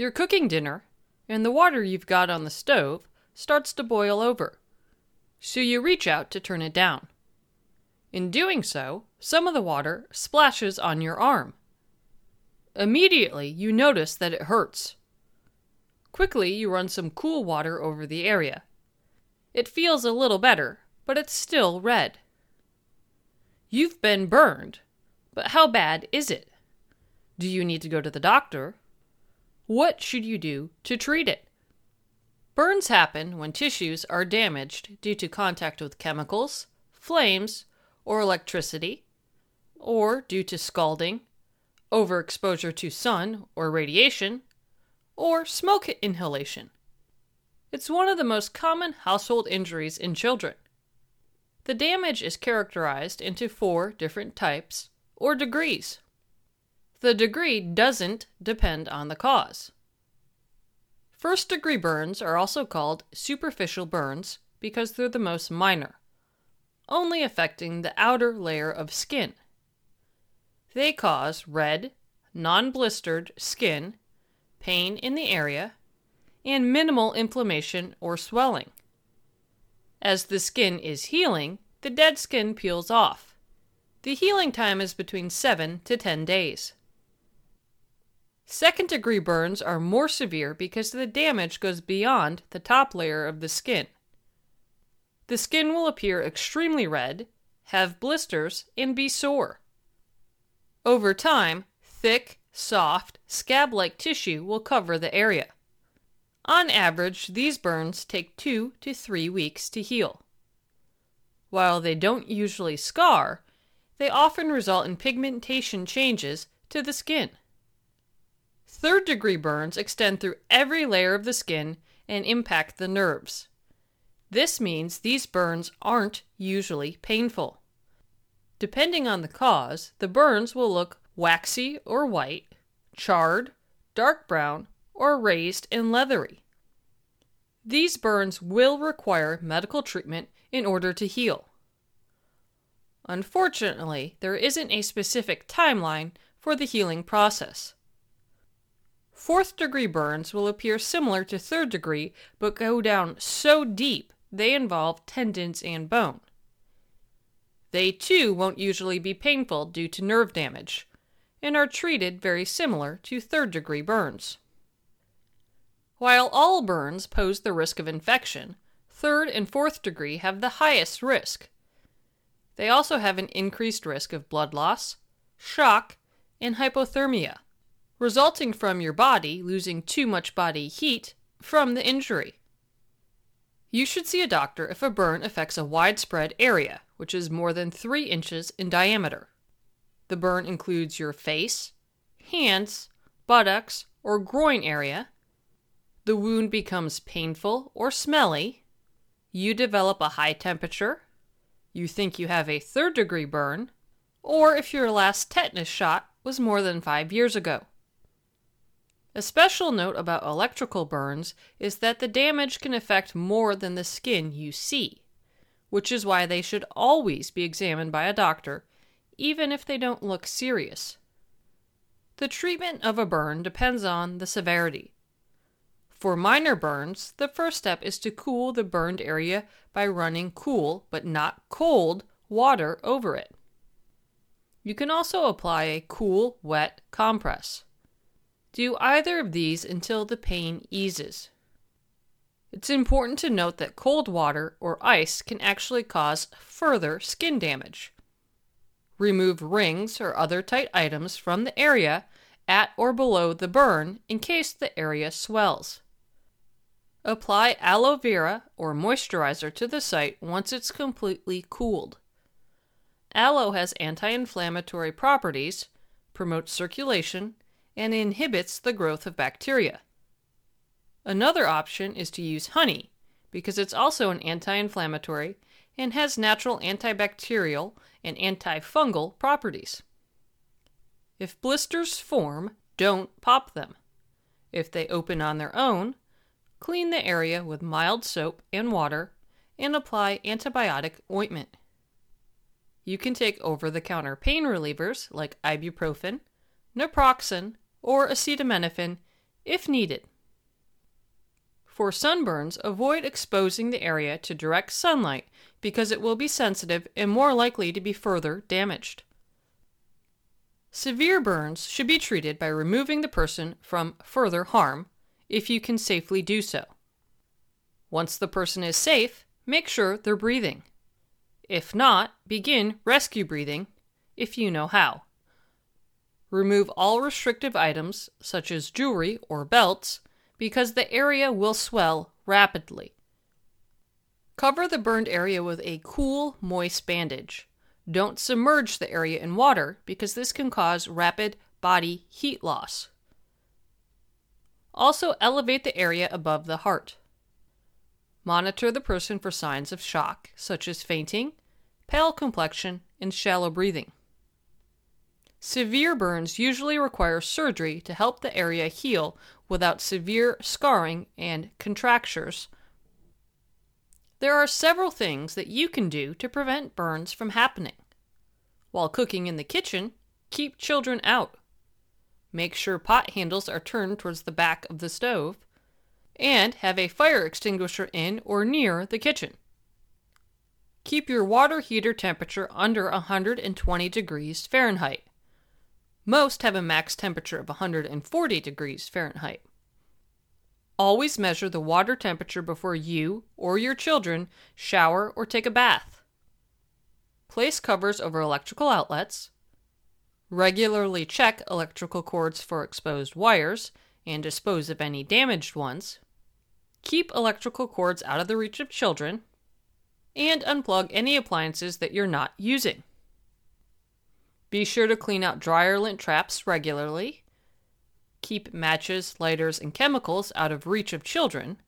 You're 0.00 0.10
cooking 0.10 0.48
dinner, 0.48 0.84
and 1.28 1.44
the 1.44 1.50
water 1.50 1.84
you've 1.84 2.06
got 2.06 2.30
on 2.30 2.44
the 2.44 2.50
stove 2.50 3.06
starts 3.34 3.74
to 3.74 3.82
boil 3.82 4.18
over. 4.18 4.58
So 5.40 5.60
you 5.60 5.82
reach 5.82 6.06
out 6.06 6.30
to 6.30 6.40
turn 6.40 6.62
it 6.62 6.72
down. 6.72 7.08
In 8.10 8.30
doing 8.30 8.62
so, 8.62 9.04
some 9.18 9.46
of 9.46 9.52
the 9.52 9.60
water 9.60 10.06
splashes 10.10 10.78
on 10.78 11.02
your 11.02 11.20
arm. 11.20 11.52
Immediately, 12.74 13.48
you 13.48 13.74
notice 13.74 14.14
that 14.14 14.32
it 14.32 14.44
hurts. 14.44 14.96
Quickly, 16.12 16.50
you 16.50 16.70
run 16.70 16.88
some 16.88 17.10
cool 17.10 17.44
water 17.44 17.82
over 17.82 18.06
the 18.06 18.24
area. 18.24 18.62
It 19.52 19.68
feels 19.68 20.06
a 20.06 20.12
little 20.12 20.38
better, 20.38 20.78
but 21.04 21.18
it's 21.18 21.34
still 21.34 21.78
red. 21.78 22.16
You've 23.68 24.00
been 24.00 24.28
burned, 24.28 24.78
but 25.34 25.48
how 25.48 25.66
bad 25.66 26.08
is 26.10 26.30
it? 26.30 26.48
Do 27.38 27.46
you 27.46 27.66
need 27.66 27.82
to 27.82 27.90
go 27.90 28.00
to 28.00 28.10
the 28.10 28.18
doctor? 28.18 28.76
What 29.70 30.02
should 30.02 30.24
you 30.24 30.36
do 30.36 30.70
to 30.82 30.96
treat 30.96 31.28
it? 31.28 31.46
Burns 32.56 32.88
happen 32.88 33.38
when 33.38 33.52
tissues 33.52 34.04
are 34.06 34.24
damaged 34.24 35.00
due 35.00 35.14
to 35.14 35.28
contact 35.28 35.80
with 35.80 35.96
chemicals, 35.96 36.66
flames, 36.90 37.66
or 38.04 38.20
electricity, 38.20 39.04
or 39.78 40.22
due 40.22 40.42
to 40.42 40.58
scalding, 40.58 41.20
overexposure 41.92 42.74
to 42.74 42.90
sun 42.90 43.44
or 43.54 43.70
radiation, 43.70 44.42
or 45.14 45.46
smoke 45.46 45.88
inhalation. 46.02 46.70
It's 47.70 47.88
one 47.88 48.08
of 48.08 48.18
the 48.18 48.24
most 48.24 48.52
common 48.52 48.94
household 49.04 49.46
injuries 49.46 49.96
in 49.96 50.16
children. 50.16 50.54
The 51.62 51.74
damage 51.74 52.24
is 52.24 52.36
characterized 52.36 53.20
into 53.20 53.48
four 53.48 53.92
different 53.92 54.34
types 54.34 54.88
or 55.14 55.36
degrees. 55.36 56.00
The 57.00 57.14
degree 57.14 57.60
doesn't 57.60 58.26
depend 58.42 58.88
on 58.90 59.08
the 59.08 59.16
cause. 59.16 59.72
First 61.12 61.48
degree 61.48 61.78
burns 61.78 62.20
are 62.20 62.36
also 62.36 62.66
called 62.66 63.04
superficial 63.12 63.86
burns 63.86 64.38
because 64.60 64.92
they're 64.92 65.08
the 65.08 65.18
most 65.18 65.50
minor, 65.50 65.96
only 66.90 67.22
affecting 67.22 67.80
the 67.80 67.94
outer 67.96 68.34
layer 68.34 68.70
of 68.70 68.92
skin. 68.92 69.32
They 70.74 70.92
cause 70.92 71.48
red, 71.48 71.92
non 72.34 72.70
blistered 72.70 73.32
skin, 73.38 73.96
pain 74.60 74.98
in 74.98 75.14
the 75.14 75.30
area, 75.30 75.72
and 76.44 76.72
minimal 76.72 77.14
inflammation 77.14 77.94
or 78.00 78.18
swelling. 78.18 78.72
As 80.02 80.26
the 80.26 80.38
skin 80.38 80.78
is 80.78 81.06
healing, 81.06 81.58
the 81.80 81.90
dead 81.90 82.18
skin 82.18 82.54
peels 82.54 82.90
off. 82.90 83.34
The 84.02 84.14
healing 84.14 84.52
time 84.52 84.82
is 84.82 84.94
between 84.94 85.30
7 85.30 85.80
to 85.84 85.96
10 85.96 86.24
days. 86.26 86.74
Second 88.52 88.88
degree 88.88 89.20
burns 89.20 89.62
are 89.62 89.78
more 89.78 90.08
severe 90.08 90.54
because 90.54 90.90
the 90.90 91.06
damage 91.06 91.60
goes 91.60 91.80
beyond 91.80 92.42
the 92.50 92.58
top 92.58 92.96
layer 92.96 93.28
of 93.28 93.38
the 93.38 93.48
skin. 93.48 93.86
The 95.28 95.38
skin 95.38 95.72
will 95.72 95.86
appear 95.86 96.20
extremely 96.20 96.84
red, 96.84 97.28
have 97.66 98.00
blisters, 98.00 98.64
and 98.76 98.96
be 98.96 99.08
sore. 99.08 99.60
Over 100.84 101.14
time, 101.14 101.64
thick, 101.80 102.40
soft, 102.52 103.20
scab 103.28 103.72
like 103.72 103.96
tissue 103.98 104.42
will 104.42 104.58
cover 104.58 104.98
the 104.98 105.14
area. 105.14 105.50
On 106.44 106.68
average, 106.70 107.28
these 107.28 107.56
burns 107.56 108.04
take 108.04 108.36
two 108.36 108.72
to 108.80 108.92
three 108.92 109.28
weeks 109.28 109.70
to 109.70 109.80
heal. 109.80 110.22
While 111.50 111.80
they 111.80 111.94
don't 111.94 112.28
usually 112.28 112.76
scar, 112.76 113.44
they 113.98 114.10
often 114.10 114.48
result 114.48 114.86
in 114.86 114.96
pigmentation 114.96 115.86
changes 115.86 116.48
to 116.70 116.82
the 116.82 116.92
skin. 116.92 117.30
Third 118.72 119.04
degree 119.04 119.36
burns 119.36 119.76
extend 119.76 120.20
through 120.20 120.36
every 120.48 120.86
layer 120.86 121.14
of 121.14 121.24
the 121.24 121.32
skin 121.32 121.76
and 122.08 122.24
impact 122.24 122.78
the 122.78 122.88
nerves. 122.88 123.48
This 124.30 124.60
means 124.60 124.98
these 124.98 125.26
burns 125.26 125.72
aren't 125.82 126.22
usually 126.38 126.96
painful. 127.02 127.60
Depending 128.60 129.08
on 129.08 129.22
the 129.22 129.28
cause, 129.28 129.92
the 129.98 130.08
burns 130.08 130.54
will 130.54 130.72
look 130.72 131.00
waxy 131.16 131.80
or 131.84 132.06
white, 132.06 132.54
charred, 132.96 133.52
dark 133.94 134.28
brown, 134.28 134.68
or 134.94 135.18
raised 135.18 135.66
and 135.72 135.90
leathery. 135.90 136.44
These 137.64 137.96
burns 137.96 138.40
will 138.40 138.78
require 138.78 139.40
medical 139.42 139.82
treatment 139.82 140.28
in 140.52 140.64
order 140.64 140.92
to 140.94 141.06
heal. 141.08 141.48
Unfortunately, 143.08 144.16
there 144.20 144.36
isn't 144.36 144.70
a 144.70 144.80
specific 144.82 145.48
timeline 145.48 146.12
for 146.38 146.54
the 146.54 146.64
healing 146.64 147.02
process. 147.02 147.74
Fourth 149.20 149.54
degree 149.54 149.86
burns 149.86 150.32
will 150.32 150.48
appear 150.48 150.78
similar 150.78 151.24
to 151.24 151.38
third 151.38 151.68
degree 151.68 152.14
but 152.38 152.54
go 152.54 152.80
down 152.80 153.16
so 153.20 153.66
deep 153.66 154.14
they 154.32 154.54
involve 154.54 155.04
tendons 155.04 155.62
and 155.62 155.90
bone. 155.90 156.20
They 157.70 157.92
too 157.92 158.32
won't 158.32 158.58
usually 158.58 158.98
be 158.98 159.12
painful 159.12 159.66
due 159.66 159.88
to 159.88 160.02
nerve 160.02 160.32
damage 160.32 160.88
and 161.42 161.54
are 161.54 161.66
treated 161.66 162.22
very 162.22 162.46
similar 162.46 162.98
to 163.02 163.20
third 163.20 163.50
degree 163.50 163.82
burns. 163.82 164.38
While 165.98 166.30
all 166.32 166.62
burns 166.62 167.06
pose 167.06 167.40
the 167.40 167.52
risk 167.52 167.78
of 167.78 167.86
infection, 167.86 168.56
third 168.88 169.28
and 169.28 169.46
fourth 169.46 169.82
degree 169.82 170.16
have 170.16 170.40
the 170.40 170.60
highest 170.64 171.02
risk. 171.02 171.50
They 172.56 172.70
also 172.70 172.96
have 172.96 173.18
an 173.18 173.28
increased 173.28 173.84
risk 173.84 174.14
of 174.14 174.30
blood 174.30 174.54
loss, 174.54 174.96
shock, 175.36 175.98
and 176.40 176.56
hypothermia, 176.56 177.40
resulting 178.00 178.52
from 178.52 178.80
your 178.80 178.92
body 178.92 179.42
losing 179.42 179.82
too 179.82 180.06
much 180.06 180.34
body 180.34 180.66
heat 180.66 181.14
from 181.40 181.74
the 181.74 181.86
injury. 181.86 182.40
You 183.70 183.86
should 183.86 184.06
see 184.06 184.22
a 184.22 184.26
doctor 184.26 184.66
if 184.66 184.82
a 184.82 184.90
burn 184.90 185.22
affects 185.22 185.56
a 185.56 185.64
widespread 185.64 186.34
area, 186.40 186.80
which 186.96 187.14
is 187.14 187.30
more 187.30 187.52
than 187.52 187.70
3 187.70 188.04
inches 188.04 188.52
in 188.58 188.68
diameter. 188.68 189.28
The 190.08 190.16
burn 190.16 190.46
includes 190.46 190.98
your 190.98 191.12
face, 191.12 191.72
hands, 192.32 192.88
buttocks, 193.28 193.86
or 194.02 194.18
groin 194.18 194.64
area, 194.64 195.10
the 196.06 196.16
wound 196.16 196.50
becomes 196.50 197.00
painful 197.00 197.70
or 197.74 197.90
smelly, 197.90 198.64
you 199.30 199.54
develop 199.54 200.00
a 200.00 200.10
high 200.10 200.32
temperature, 200.32 201.02
you 201.72 201.86
think 201.86 202.18
you 202.18 202.26
have 202.26 202.48
a 202.48 202.58
third 202.58 202.94
degree 202.94 203.26
burn, 203.26 203.70
or 204.22 204.56
if 204.56 204.74
your 204.74 204.90
last 204.90 205.30
tetanus 205.30 205.68
shot 205.68 206.08
was 206.24 206.40
more 206.40 206.62
than 206.62 206.80
five 206.80 207.12
years 207.12 207.36
ago. 207.36 207.66
A 209.14 209.22
special 209.22 209.72
note 209.72 209.96
about 209.96 210.22
electrical 210.22 210.84
burns 210.84 211.34
is 211.58 211.78
that 211.78 211.98
the 211.98 212.06
damage 212.06 212.60
can 212.60 212.72
affect 212.72 213.14
more 213.14 213.56
than 213.56 213.74
the 213.74 213.82
skin 213.82 214.30
you 214.32 214.52
see, 214.52 215.02
which 215.68 215.90
is 215.90 216.06
why 216.06 216.26
they 216.26 216.42
should 216.42 216.64
always 216.76 217.30
be 217.30 217.42
examined 217.42 217.90
by 217.90 218.04
a 218.04 218.12
doctor, 218.12 218.64
even 219.18 219.50
if 219.50 219.64
they 219.64 219.78
don't 219.78 220.02
look 220.02 220.26
serious. 220.26 220.96
The 222.18 222.28
treatment 222.28 222.84
of 222.84 222.98
a 222.98 223.06
burn 223.06 223.42
depends 223.42 223.82
on 223.82 224.18
the 224.18 224.26
severity. 224.26 224.92
For 225.90 226.16
minor 226.16 226.54
burns, 226.54 227.12
the 227.16 227.28
first 227.28 227.58
step 227.58 227.82
is 227.82 227.98
to 228.00 228.10
cool 228.10 228.52
the 228.52 228.64
burned 228.64 229.00
area 229.00 229.44
by 229.72 229.86
running 229.86 230.30
cool, 230.30 230.86
but 230.90 231.04
not 231.04 231.42
cold, 231.48 232.04
water 232.28 232.78
over 232.84 233.16
it. 233.16 233.34
You 234.62 234.74
can 234.74 234.90
also 234.90 235.24
apply 235.24 235.64
a 235.64 235.84
cool, 235.88 236.38
wet 236.42 236.80
compress. 236.90 237.64
Do 238.52 238.76
either 238.80 239.18
of 239.18 239.32
these 239.32 239.64
until 239.64 240.04
the 240.04 240.16
pain 240.16 240.66
eases. 240.70 241.30
It's 242.52 242.70
important 242.70 243.18
to 243.20 243.30
note 243.30 243.58
that 243.58 243.76
cold 243.76 244.08
water 244.08 244.56
or 244.58 244.84
ice 244.84 245.22
can 245.22 245.40
actually 245.40 245.84
cause 245.84 246.26
further 246.38 246.98
skin 246.98 247.38
damage. 247.38 247.92
Remove 248.98 249.40
rings 249.40 250.00
or 250.00 250.16
other 250.16 250.42
tight 250.42 250.68
items 250.74 251.16
from 251.16 251.44
the 251.44 251.56
area 251.58 252.06
at 252.48 252.70
or 252.76 252.92
below 252.92 253.32
the 253.32 253.48
burn 253.48 254.00
in 254.08 254.18
case 254.18 254.52
the 254.52 254.76
area 254.78 255.10
swells. 255.10 255.80
Apply 257.04 257.56
aloe 257.60 257.96
vera 257.96 258.42
or 258.56 258.74
moisturizer 258.74 259.54
to 259.54 259.68
the 259.68 259.80
site 259.80 260.20
once 260.20 260.52
it's 260.52 260.70
completely 260.70 261.44
cooled. 261.48 261.98
Aloe 263.14 263.52
has 263.52 263.72
anti 263.80 264.08
inflammatory 264.08 264.92
properties, 264.92 265.66
promotes 266.12 266.52
circulation, 266.52 267.36
and 267.80 267.94
inhibits 267.94 268.58
the 268.58 268.74
growth 268.74 269.06
of 269.06 269.16
bacteria. 269.16 269.80
Another 271.02 271.46
option 271.46 271.96
is 271.96 272.10
to 272.10 272.20
use 272.20 272.48
honey 272.48 272.90
because 273.30 273.56
it's 273.56 273.72
also 273.72 274.10
an 274.10 274.20
anti 274.20 274.54
inflammatory 274.54 275.36
and 275.78 275.94
has 275.94 276.18
natural 276.18 276.58
antibacterial 276.58 277.72
and 278.04 278.18
antifungal 278.18 279.18
properties. 279.18 279.82
If 281.18 281.40
blisters 281.40 281.98
form, 281.98 282.50
don't 282.76 283.18
pop 283.22 283.54
them. 283.54 283.76
If 284.52 284.70
they 284.70 284.86
open 284.88 285.22
on 285.22 285.38
their 285.38 285.56
own, 285.56 285.94
clean 286.58 286.90
the 286.90 287.02
area 287.02 287.42
with 287.42 287.62
mild 287.62 288.04
soap 288.04 288.42
and 288.52 288.70
water 288.70 289.12
and 289.58 289.74
apply 289.74 290.20
antibiotic 290.22 290.96
ointment. 291.10 291.56
You 292.84 292.98
can 292.98 293.14
take 293.14 293.40
over 293.40 293.70
the 293.70 293.80
counter 293.80 294.16
pain 294.16 294.44
relievers 294.44 295.08
like 295.10 295.40
ibuprofen, 295.42 296.20
naproxen, 296.76 297.54
or 297.82 298.08
acetaminophen 298.08 298.98
if 299.44 299.68
needed. 299.68 300.04
For 301.64 301.90
sunburns, 301.90 302.58
avoid 302.62 303.04
exposing 303.04 303.70
the 303.70 303.82
area 303.82 304.18
to 304.18 304.34
direct 304.34 304.72
sunlight 304.72 305.28
because 305.60 305.90
it 305.90 306.00
will 306.00 306.16
be 306.16 306.28
sensitive 306.28 306.86
and 306.96 307.10
more 307.10 307.32
likely 307.32 307.72
to 307.72 307.80
be 307.80 307.92
further 307.92 308.44
damaged. 308.48 309.02
Severe 310.70 311.20
burns 311.20 311.66
should 311.66 311.86
be 311.86 311.98
treated 311.98 312.38
by 312.38 312.46
removing 312.46 313.00
the 313.00 313.08
person 313.08 313.56
from 313.60 313.96
further 314.04 314.44
harm 314.44 314.86
if 315.28 315.48
you 315.48 315.60
can 315.60 315.78
safely 315.78 316.22
do 316.22 316.42
so. 316.42 316.64
Once 317.90 318.16
the 318.16 318.28
person 318.28 318.62
is 318.62 318.76
safe, 318.76 319.24
make 319.46 319.66
sure 319.66 319.96
they're 319.96 320.16
breathing. 320.16 320.62
If 321.48 321.74
not, 321.74 322.14
begin 322.26 322.78
rescue 322.84 323.24
breathing 323.24 323.66
if 324.16 324.38
you 324.38 324.50
know 324.50 324.68
how. 324.68 325.02
Remove 326.30 326.70
all 326.70 327.00
restrictive 327.00 327.56
items, 327.56 328.08
such 328.20 328.50
as 328.50 328.70
jewelry 328.70 329.18
or 329.28 329.44
belts, 329.44 330.00
because 330.38 330.74
the 330.74 330.90
area 330.92 331.32
will 331.32 331.54
swell 331.54 332.12
rapidly. 332.24 332.94
Cover 334.36 334.66
the 334.66 334.78
burned 334.78 335.08
area 335.08 335.42
with 335.42 335.60
a 335.64 335.80
cool, 335.82 336.36
moist 336.40 336.86
bandage. 336.86 337.48
Don't 337.90 338.18
submerge 338.18 338.78
the 338.78 338.90
area 338.90 339.20
in 339.20 339.36
water 339.36 339.80
because 339.84 340.14
this 340.14 340.32
can 340.32 340.48
cause 340.48 340.88
rapid 340.88 341.36
body 341.60 342.06
heat 342.08 342.42
loss. 342.42 342.88
Also, 344.72 345.14
elevate 345.20 345.64
the 345.64 345.76
area 345.76 346.08
above 346.12 346.46
the 346.46 346.58
heart. 346.58 346.96
Monitor 348.24 348.70
the 348.70 348.80
person 348.80 349.18
for 349.18 349.30
signs 349.30 349.72
of 349.72 349.80
shock, 349.80 350.30
such 350.36 350.68
as 350.68 350.82
fainting, 350.82 351.32
pale 351.86 352.12
complexion, 352.12 352.82
and 353.00 353.12
shallow 353.12 353.50
breathing. 353.50 353.92
Severe 355.42 355.96
burns 355.96 356.38
usually 356.38 356.78
require 356.78 357.22
surgery 357.22 357.80
to 357.80 357.94
help 357.94 358.20
the 358.20 358.36
area 358.36 358.68
heal 358.68 359.16
without 359.48 359.80
severe 359.80 360.36
scarring 360.42 361.06
and 361.16 361.48
contractures. 361.58 362.48
There 364.18 364.34
are 364.34 364.46
several 364.46 364.90
things 364.90 365.34
that 365.34 365.46
you 365.46 365.70
can 365.70 365.88
do 365.88 366.14
to 366.16 366.28
prevent 366.28 366.76
burns 366.76 367.14
from 367.14 367.30
happening. 367.30 367.72
While 368.70 368.90
cooking 368.90 369.26
in 369.26 369.36
the 369.36 369.44
kitchen, 369.44 369.92
keep 370.28 370.58
children 370.58 371.00
out. 371.04 371.38
Make 372.32 372.54
sure 372.54 372.78
pot 372.78 373.10
handles 373.10 373.48
are 373.48 373.58
turned 373.58 373.98
towards 373.98 374.22
the 374.22 374.32
back 374.32 374.66
of 374.68 374.78
the 374.78 374.90
stove, 374.90 375.38
and 376.16 376.54
have 376.56 376.78
a 376.78 376.86
fire 376.86 377.24
extinguisher 377.24 377.88
in 377.94 378.20
or 378.26 378.44
near 378.44 378.84
the 378.84 378.98
kitchen. 378.98 379.38
Keep 380.84 381.08
your 381.08 381.24
water 381.24 381.60
heater 381.60 381.94
temperature 381.94 382.46
under 382.50 382.90
120 382.90 383.88
degrees 383.88 384.46
Fahrenheit. 384.46 385.02
Most 386.10 386.42
have 386.42 386.56
a 386.56 386.60
max 386.60 386.96
temperature 386.96 387.38
of 387.38 387.48
140 387.48 388.40
degrees 388.40 388.88
Fahrenheit. 388.88 389.42
Always 390.76 391.20
measure 391.20 391.48
the 391.48 391.60
water 391.60 391.94
temperature 391.94 392.42
before 392.42 392.74
you 392.74 393.22
or 393.36 393.58
your 393.58 393.76
children 393.76 394.26
shower 394.56 395.12
or 395.14 395.24
take 395.24 395.46
a 395.46 395.52
bath. 395.52 396.02
Place 397.28 397.60
covers 397.60 398.00
over 398.00 398.20
electrical 398.20 398.68
outlets. 398.68 399.30
Regularly 400.30 401.06
check 401.06 401.42
electrical 401.48 402.02
cords 402.02 402.42
for 402.42 402.64
exposed 402.64 403.14
wires 403.14 403.70
and 404.04 404.20
dispose 404.20 404.68
of 404.68 404.80
any 404.80 405.04
damaged 405.04 405.54
ones. 405.54 406.00
Keep 406.82 407.12
electrical 407.14 407.68
cords 407.68 408.02
out 408.02 408.18
of 408.18 408.26
the 408.26 408.36
reach 408.36 408.58
of 408.58 408.68
children. 408.68 409.22
And 410.16 410.42
unplug 410.42 410.88
any 410.90 411.14
appliances 411.14 411.76
that 411.76 411.94
you're 411.94 412.08
not 412.08 412.32
using. 412.36 412.82
Be 414.50 414.64
sure 414.64 414.88
to 414.88 414.96
clean 414.96 415.22
out 415.22 415.38
dryer 415.38 415.78
lint 415.78 416.00
traps 416.00 416.46
regularly. 416.46 417.22
Keep 418.20 418.52
matches, 418.52 419.14
lighters, 419.18 419.58
and 419.58 419.72
chemicals 419.72 420.32
out 420.34 420.52
of 420.52 420.66
reach 420.66 420.92
of 420.92 421.04
children. 421.04 421.58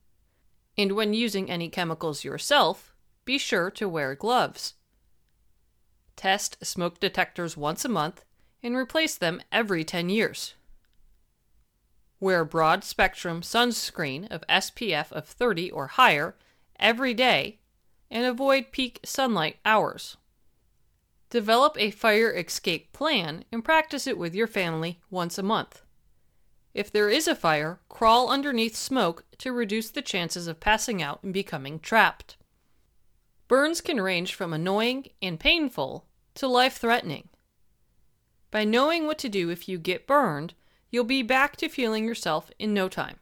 And 0.77 0.91
when 0.91 1.13
using 1.13 1.49
any 1.49 1.69
chemicals 1.69 2.23
yourself, 2.23 2.93
be 3.25 3.37
sure 3.37 3.71
to 3.71 3.87
wear 3.87 4.15
gloves. 4.15 4.73
Test 6.15 6.63
smoke 6.63 6.99
detectors 6.99 7.55
once 7.55 7.85
a 7.85 7.89
month 7.89 8.23
and 8.61 8.75
replace 8.75 9.15
them 9.15 9.41
every 9.51 9.83
10 9.83 10.09
years. 10.09 10.55
Wear 12.19 12.45
broad 12.45 12.83
spectrum 12.83 13.41
sunscreen 13.41 14.29
of 14.31 14.47
SPF 14.47 15.11
of 15.11 15.25
30 15.25 15.71
or 15.71 15.87
higher 15.87 16.35
every 16.79 17.13
day 17.13 17.59
and 18.09 18.25
avoid 18.25 18.71
peak 18.71 18.99
sunlight 19.03 19.57
hours. 19.65 20.17
Develop 21.33 21.75
a 21.79 21.89
fire 21.89 22.31
escape 22.31 22.93
plan 22.93 23.43
and 23.51 23.65
practice 23.65 24.05
it 24.05 24.19
with 24.19 24.35
your 24.35 24.45
family 24.45 24.99
once 25.09 25.39
a 25.39 25.41
month. 25.41 25.81
If 26.75 26.91
there 26.91 27.09
is 27.09 27.27
a 27.27 27.33
fire, 27.33 27.79
crawl 27.89 28.29
underneath 28.29 28.75
smoke 28.75 29.25
to 29.39 29.51
reduce 29.51 29.89
the 29.89 30.03
chances 30.03 30.45
of 30.45 30.59
passing 30.59 31.01
out 31.01 31.23
and 31.23 31.33
becoming 31.33 31.79
trapped. 31.79 32.37
Burns 33.47 33.81
can 33.81 33.99
range 33.99 34.35
from 34.35 34.53
annoying 34.53 35.07
and 35.23 35.39
painful 35.39 36.05
to 36.35 36.47
life 36.47 36.77
threatening. 36.77 37.29
By 38.51 38.63
knowing 38.63 39.07
what 39.07 39.17
to 39.17 39.27
do 39.27 39.49
if 39.49 39.67
you 39.67 39.79
get 39.79 40.05
burned, 40.05 40.53
you'll 40.91 41.03
be 41.03 41.23
back 41.23 41.55
to 41.55 41.67
feeling 41.67 42.05
yourself 42.05 42.51
in 42.59 42.75
no 42.75 42.87
time. 42.87 43.17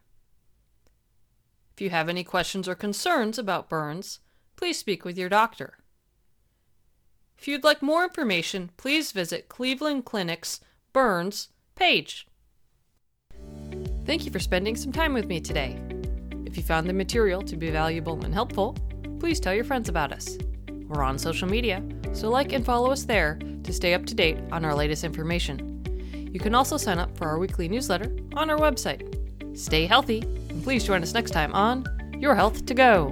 If 1.72 1.80
you 1.80 1.88
have 1.88 2.10
any 2.10 2.24
questions 2.24 2.68
or 2.68 2.74
concerns 2.74 3.38
about 3.38 3.70
burns, 3.70 4.20
please 4.56 4.78
speak 4.78 5.02
with 5.02 5.16
your 5.16 5.30
doctor. 5.30 5.78
If 7.42 7.48
you'd 7.48 7.64
like 7.64 7.82
more 7.82 8.04
information, 8.04 8.70
please 8.76 9.10
visit 9.10 9.48
Cleveland 9.48 10.04
Clinic's 10.04 10.60
Burns 10.92 11.48
page. 11.74 12.28
Thank 14.06 14.24
you 14.24 14.30
for 14.30 14.38
spending 14.38 14.76
some 14.76 14.92
time 14.92 15.12
with 15.12 15.26
me 15.26 15.40
today. 15.40 15.76
If 16.46 16.56
you 16.56 16.62
found 16.62 16.88
the 16.88 16.92
material 16.92 17.42
to 17.42 17.56
be 17.56 17.68
valuable 17.70 18.24
and 18.24 18.32
helpful, 18.32 18.76
please 19.18 19.40
tell 19.40 19.52
your 19.52 19.64
friends 19.64 19.88
about 19.88 20.12
us. 20.12 20.38
We're 20.86 21.02
on 21.02 21.18
social 21.18 21.48
media, 21.48 21.82
so 22.12 22.30
like 22.30 22.52
and 22.52 22.64
follow 22.64 22.92
us 22.92 23.02
there 23.02 23.40
to 23.64 23.72
stay 23.72 23.92
up 23.94 24.06
to 24.06 24.14
date 24.14 24.38
on 24.52 24.64
our 24.64 24.76
latest 24.76 25.02
information. 25.02 26.30
You 26.32 26.38
can 26.38 26.54
also 26.54 26.76
sign 26.76 27.00
up 27.00 27.18
for 27.18 27.26
our 27.26 27.40
weekly 27.40 27.68
newsletter 27.68 28.16
on 28.34 28.50
our 28.50 28.58
website. 28.58 29.58
Stay 29.58 29.86
healthy, 29.86 30.20
and 30.48 30.62
please 30.62 30.84
join 30.84 31.02
us 31.02 31.12
next 31.12 31.32
time 31.32 31.52
on 31.54 31.84
Your 32.20 32.36
Health 32.36 32.66
to 32.66 32.72
Go. 32.72 33.08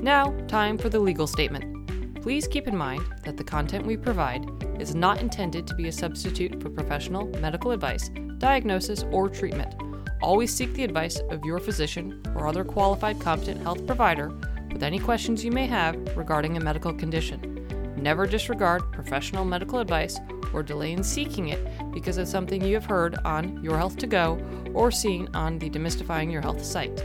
Now, 0.00 0.32
time 0.46 0.78
for 0.78 0.88
the 0.88 1.00
legal 1.00 1.26
statement. 1.26 1.83
Please 2.24 2.48
keep 2.48 2.66
in 2.66 2.74
mind 2.74 3.04
that 3.24 3.36
the 3.36 3.44
content 3.44 3.84
we 3.84 3.98
provide 3.98 4.46
is 4.80 4.94
not 4.94 5.20
intended 5.20 5.66
to 5.66 5.74
be 5.74 5.88
a 5.88 5.92
substitute 5.92 6.58
for 6.58 6.70
professional 6.70 7.26
medical 7.38 7.70
advice, 7.70 8.08
diagnosis, 8.38 9.04
or 9.12 9.28
treatment. 9.28 9.74
Always 10.22 10.50
seek 10.50 10.72
the 10.72 10.84
advice 10.84 11.20
of 11.28 11.44
your 11.44 11.58
physician 11.58 12.22
or 12.34 12.48
other 12.48 12.64
qualified 12.64 13.20
competent 13.20 13.60
health 13.60 13.86
provider 13.86 14.30
with 14.72 14.82
any 14.82 14.98
questions 14.98 15.44
you 15.44 15.50
may 15.50 15.66
have 15.66 15.96
regarding 16.16 16.56
a 16.56 16.60
medical 16.60 16.94
condition. 16.94 17.94
Never 17.94 18.26
disregard 18.26 18.90
professional 18.90 19.44
medical 19.44 19.80
advice 19.80 20.18
or 20.54 20.62
delay 20.62 20.92
in 20.92 21.04
seeking 21.04 21.48
it 21.48 21.92
because 21.92 22.16
of 22.16 22.26
something 22.26 22.64
you 22.64 22.72
have 22.72 22.86
heard 22.86 23.16
on 23.26 23.62
Your 23.62 23.76
Health 23.76 23.98
to 23.98 24.06
Go 24.06 24.42
or 24.72 24.90
seen 24.90 25.28
on 25.34 25.58
the 25.58 25.68
Demystifying 25.68 26.32
Your 26.32 26.40
Health 26.40 26.64
site. 26.64 27.04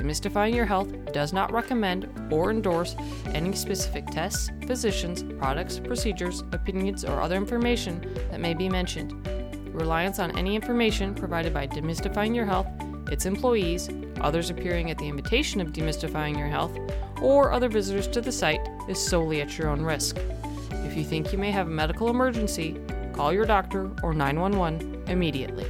Demystifying 0.00 0.54
Your 0.54 0.64
Health 0.64 1.12
does 1.12 1.34
not 1.34 1.52
recommend 1.52 2.08
or 2.32 2.50
endorse 2.50 2.96
any 3.26 3.52
specific 3.52 4.06
tests, 4.06 4.50
physicians, 4.66 5.22
products, 5.38 5.78
procedures, 5.78 6.40
opinions, 6.52 7.04
or 7.04 7.20
other 7.20 7.36
information 7.36 8.00
that 8.30 8.40
may 8.40 8.54
be 8.54 8.66
mentioned. 8.66 9.12
Reliance 9.74 10.18
on 10.18 10.36
any 10.38 10.56
information 10.56 11.14
provided 11.14 11.52
by 11.52 11.66
Demystifying 11.66 12.34
Your 12.34 12.46
Health, 12.46 12.66
its 13.10 13.26
employees, 13.26 13.90
others 14.22 14.48
appearing 14.48 14.90
at 14.90 14.96
the 14.96 15.06
invitation 15.06 15.60
of 15.60 15.68
Demystifying 15.68 16.38
Your 16.38 16.48
Health, 16.48 16.78
or 17.20 17.52
other 17.52 17.68
visitors 17.68 18.08
to 18.08 18.22
the 18.22 18.32
site 18.32 18.66
is 18.88 18.98
solely 18.98 19.42
at 19.42 19.58
your 19.58 19.68
own 19.68 19.82
risk. 19.82 20.16
If 20.70 20.96
you 20.96 21.04
think 21.04 21.30
you 21.30 21.36
may 21.36 21.50
have 21.50 21.66
a 21.66 21.70
medical 21.70 22.08
emergency, 22.08 22.80
call 23.12 23.34
your 23.34 23.44
doctor 23.44 23.90
or 24.02 24.14
911 24.14 25.04
immediately. 25.08 25.66